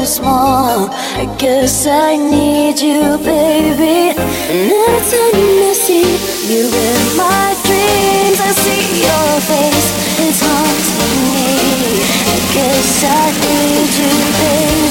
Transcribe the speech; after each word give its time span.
so 0.00 0.22
small. 0.22 0.88
I 1.16 1.26
guess 1.38 1.86
I 1.86 2.16
need 2.16 2.80
you, 2.80 3.18
baby. 3.18 4.16
And 4.52 4.72
every 4.72 5.00
time 5.10 5.68
I 5.68 5.74
see 5.74 6.08
you 6.50 6.64
in 6.66 7.16
my 7.16 7.54
dreams, 7.64 8.40
I 8.40 8.52
see 8.62 8.84
your 9.04 9.32
face. 9.50 9.88
It's 10.24 10.40
haunting 10.40 11.20
me. 11.34 11.52
I 12.32 12.38
guess 12.54 13.04
I 13.04 13.30
need 13.42 13.92
you, 14.00 14.12
baby. 14.40 14.89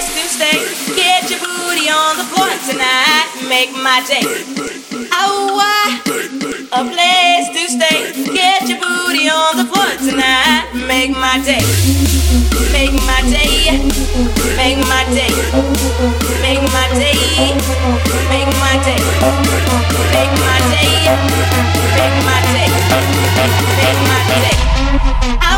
place 0.00 0.14
to 0.14 0.24
stay. 0.28 0.58
Get 0.96 1.28
your 1.30 1.40
booty 1.40 1.88
on 1.90 2.16
the 2.16 2.24
floor 2.24 2.48
tonight. 2.68 3.26
Make 3.48 3.72
my 3.72 4.02
day. 4.08 4.22
Oh. 5.12 5.60
A 6.72 6.84
place 6.84 7.48
to 7.52 7.68
stay. 7.68 8.12
Get 8.32 8.68
your 8.68 8.78
booty 8.80 9.28
on 9.28 9.56
the 9.58 9.64
floor 9.64 9.90
tonight. 9.98 10.68
Make 10.88 11.10
my 11.10 11.38
day. 11.44 11.60
Make 12.72 12.92
my 13.04 13.20
day. 13.28 13.78
Make 14.56 14.78
my 14.88 15.04
day. 15.12 15.28
Make 16.40 16.62
my 16.72 16.86
day. 16.96 17.20
Make 18.30 18.52
my 18.62 18.76
day. 18.84 18.98
Make 20.14 20.32
my 20.40 20.58
day. 20.72 20.92
Make 21.96 22.16
my 22.24 22.40
day. 22.54 22.70
Make 23.76 24.00
my 24.08 24.20
day. 24.40 24.56
Oh. 25.42 25.56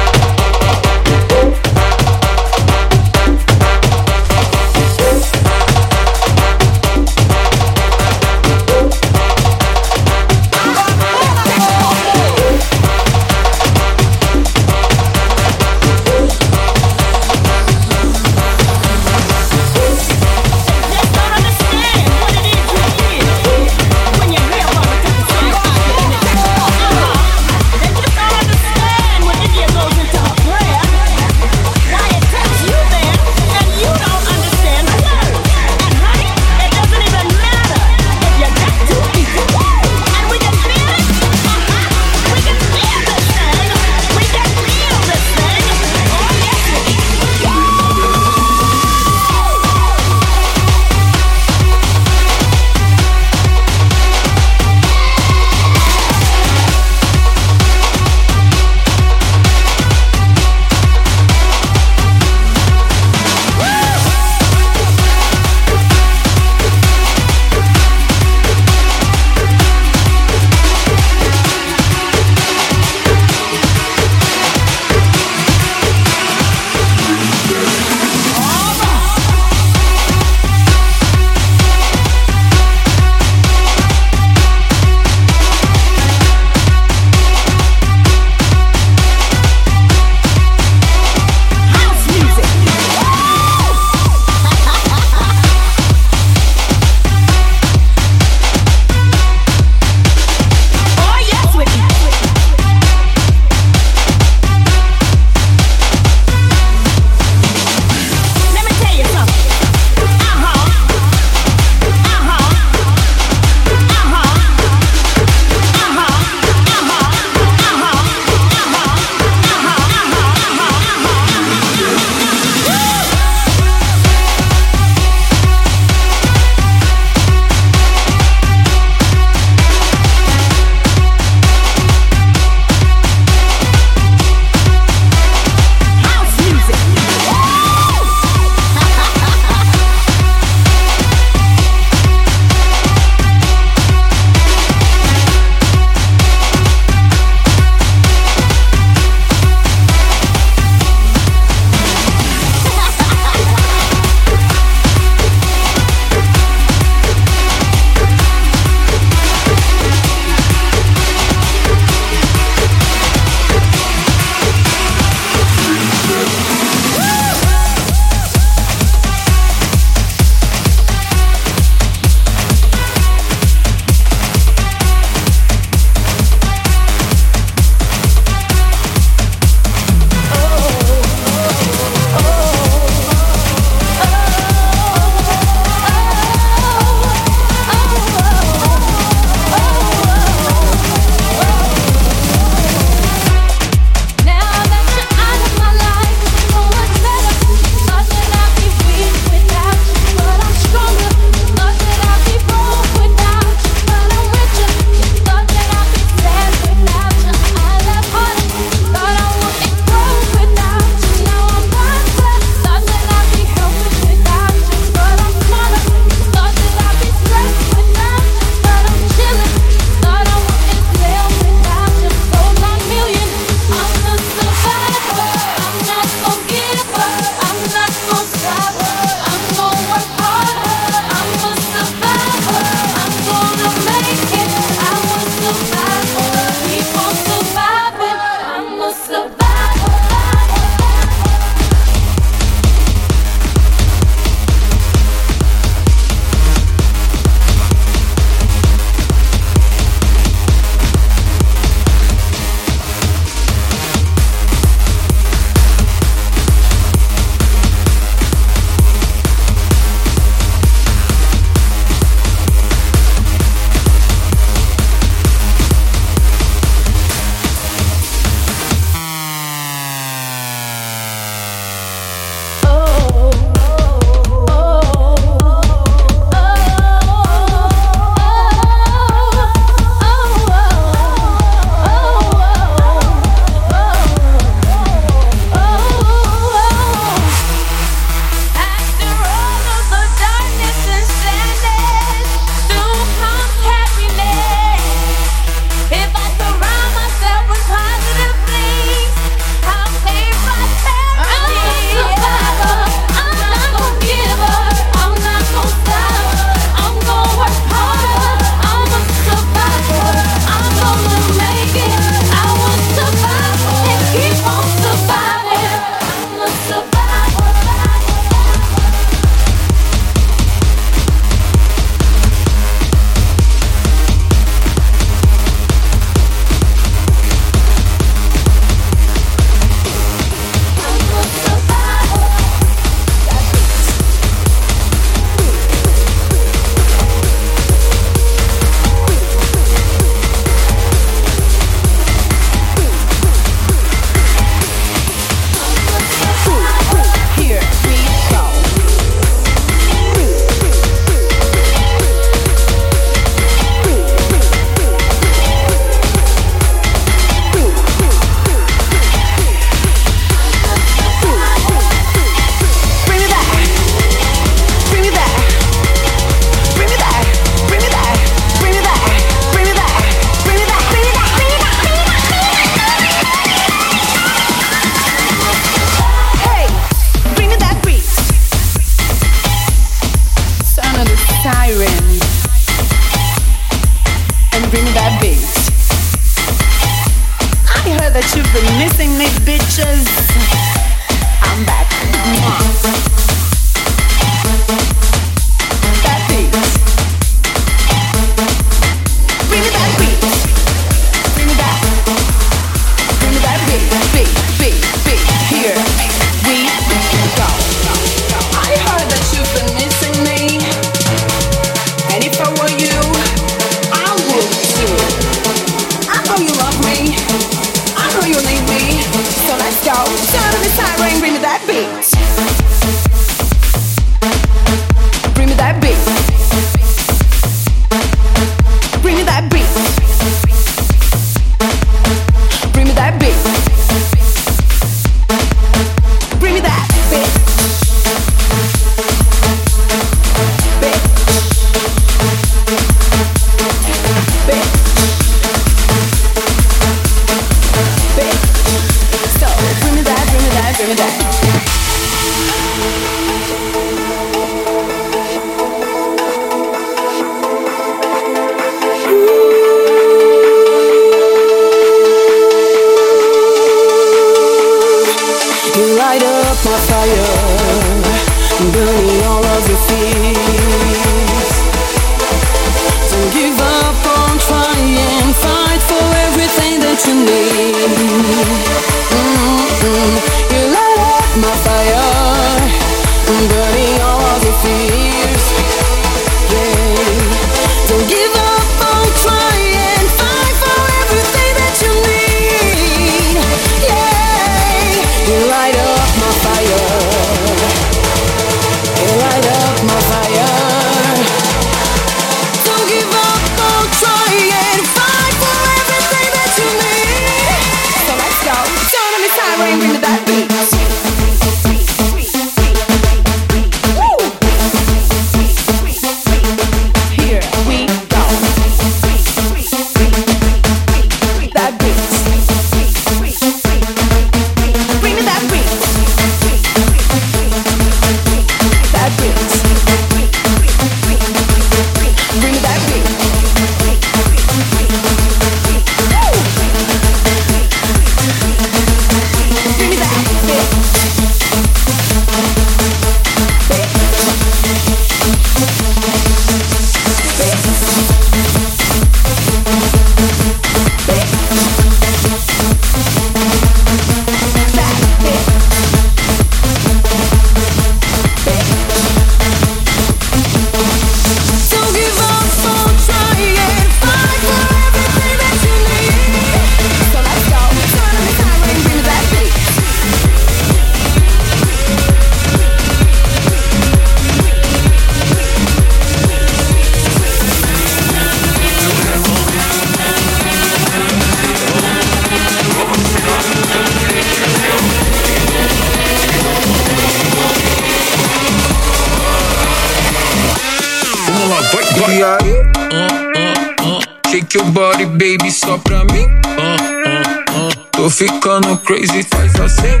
Crazy, 598.88 599.22
faz 599.22 599.54
assim. 599.60 600.00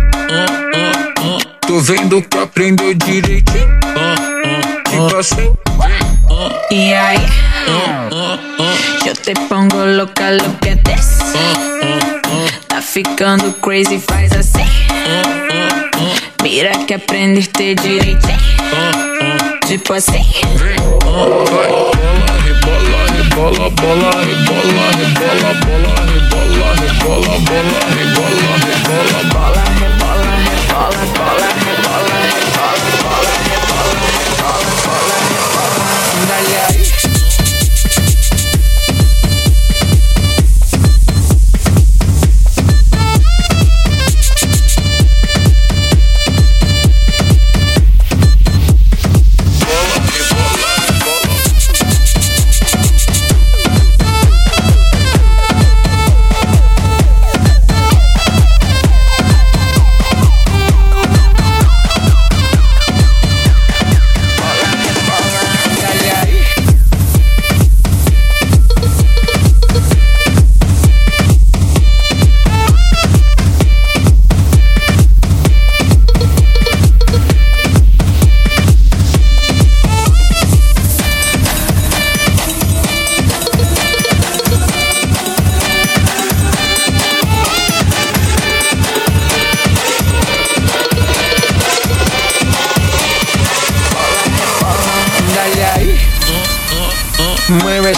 Tô 1.66 1.78
vendo 1.80 2.22
que 2.22 2.38
aprendeu 2.38 2.94
direitinho. 2.94 3.78
Tipo 4.88 5.14
assim. 5.14 5.52
Y 6.70 6.94
ahí 6.94 7.18
yo 9.04 9.12
te 9.12 9.34
pongo 9.50 9.84
loca, 9.84 10.30
lo 10.30 10.58
que 10.60 10.74
des. 10.76 11.18
Tá 12.66 12.80
ficando 12.80 13.52
crazy, 13.60 14.00
faz 14.00 14.32
assim. 14.32 14.64
Mira 16.42 16.70
que 16.86 16.94
aprendiste 16.94 17.74
direitinho. 17.74 18.38
Tipo 19.66 19.92
assim. 19.92 20.24
Vai, 20.56 20.76
bola, 21.04 21.44
rebola, 23.28 23.68
bola, 23.70 24.10
rebola, 24.24 24.90
rebola, 24.96 25.54
bola, 25.66 25.92
rebola, 26.08 26.74
rebola, 26.80 27.38
bola, 27.38 27.80
rebola, 27.94 28.56
por 28.88 29.12
la 29.12 29.47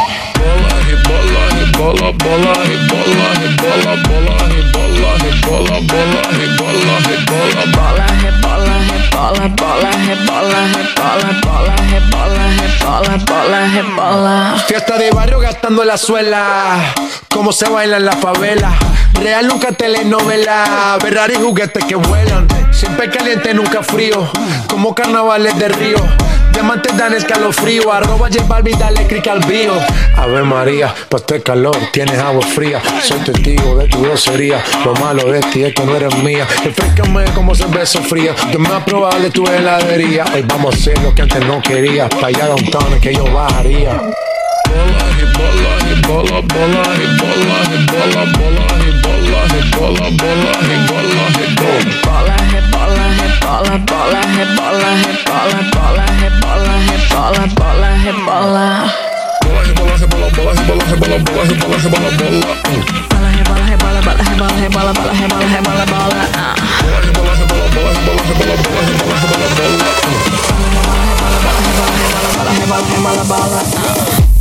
Fiesta 14.66 14.99
de 14.99 15.11
barrio 15.11 15.39
gastando 15.39 15.84
la 15.84 15.97
suela. 15.97 16.95
Cómo 17.39 17.53
se 17.53 17.68
baila 17.68 17.99
en 17.99 18.05
la 18.05 18.16
favela. 18.16 18.76
Real 19.14 19.47
nunca 19.47 19.70
telenovela. 19.70 20.99
Ferrari 21.01 21.36
juguetes 21.36 21.84
que 21.84 21.95
vuelan. 21.95 22.49
Siempre 22.72 23.09
caliente, 23.11 23.55
nunca 23.55 23.80
frío. 23.84 24.28
Como 24.68 24.93
carnavales 24.93 25.57
de 25.57 25.68
río. 25.68 25.99
Diamantes 26.53 26.99
dan 26.99 27.14
escalofrío. 27.14 27.93
Arroba 27.93 28.26
J 28.28 28.43
Balvin, 28.43 28.76
dale 28.76 29.07
click 29.07 29.28
al 29.28 29.39
bio. 29.47 29.72
Ave 30.16 30.43
María, 30.43 30.93
pa' 31.09 31.18
este 31.18 31.41
calor 31.41 31.78
tienes 31.93 32.18
agua 32.18 32.45
fría. 32.45 32.82
Soy 33.05 33.20
testigo 33.20 33.76
de 33.76 33.86
tu 33.86 34.03
grosería. 34.03 34.61
Lo 34.84 34.95
malo 34.95 35.30
de 35.30 35.39
ti 35.39 35.62
es 35.62 35.72
que 35.74 35.84
no 35.84 35.95
eres 35.95 36.18
mía. 36.24 36.45
Refrescame 36.64 37.24
como 37.36 37.55
cerveza 37.55 38.01
fría. 38.01 38.34
Yo 38.53 38.59
me 38.59 38.68
probado 38.80 39.20
de 39.20 39.30
tu 39.30 39.47
heladería. 39.47 40.24
Hoy 40.34 40.43
vamos 40.43 40.74
a 40.74 40.76
hacer 40.76 41.01
lo 41.05 41.14
que 41.14 41.22
antes 41.22 41.47
no 41.47 41.62
quería. 41.62 42.09
Pa' 42.09 42.26
allá 42.26 42.49
downtown 42.49 43.01
que 43.01 43.14
yo 43.14 43.32
bajaría. 43.32 44.01
bola, 44.68 45.02
he 45.16 45.24
bola, 45.36 45.72
he 45.86 45.94
bola, 46.06 46.38
bola, 46.52 46.82
he 46.98 47.06
bola, 47.18 47.58
he 47.70 47.78
bola, 47.88 48.22
bola, 48.36 48.66
he 48.84 48.90
bola, 49.02 49.40
he 49.52 49.60
Bola, 49.78 50.06
bola, 50.18 50.52
he 50.68 50.76
bola, 50.88 51.24
he 51.36 51.46
bola. 51.58 51.96
bola, 52.04 52.36
rebola, 52.52 53.06
rebola, 53.18 53.74
bola, 53.88 54.22
he 54.28 54.44
Bola, 54.56 54.78
rebola, 54.78 54.90
rebola, 55.04 55.62
bola, 55.72 56.04
rebola, 56.20 56.74
rebola, 56.88 57.42
bola, 57.58 57.88
rebola, 57.88 57.90
he 58.04 58.12
bola. 58.26 58.66
Bola, 59.44 59.60
rebola, 59.62 59.94
rebola, 59.98 60.28
bola, 60.36 60.52
rebola, 60.52 61.16
he 61.18 61.54
bola, 61.54 61.76
rebola, 61.78 61.78
rebola, 61.78 62.18
bola. 62.18 62.54
he 62.68 62.84
Bola, 62.98 63.28
rebola, 63.32 63.62
rebola, 63.62 63.86
bola, 63.88 64.52
rebola, 64.58 64.68
rebola, 64.68 64.92
bola, 64.98 65.16
rebola, 65.18 65.56
rebola, 65.58 65.84
bola. 65.88 66.18
he 66.18 66.44
Bola, 66.82 66.98
rebola, 67.06 67.32
rebola, 67.38 67.66
bola, 67.74 67.90
rebola, 67.98 68.22
rebola, 68.28 68.56
bola, 68.58 68.84
rebola, 72.48 72.86
rebola, 72.88 73.24
bola. 73.24 74.38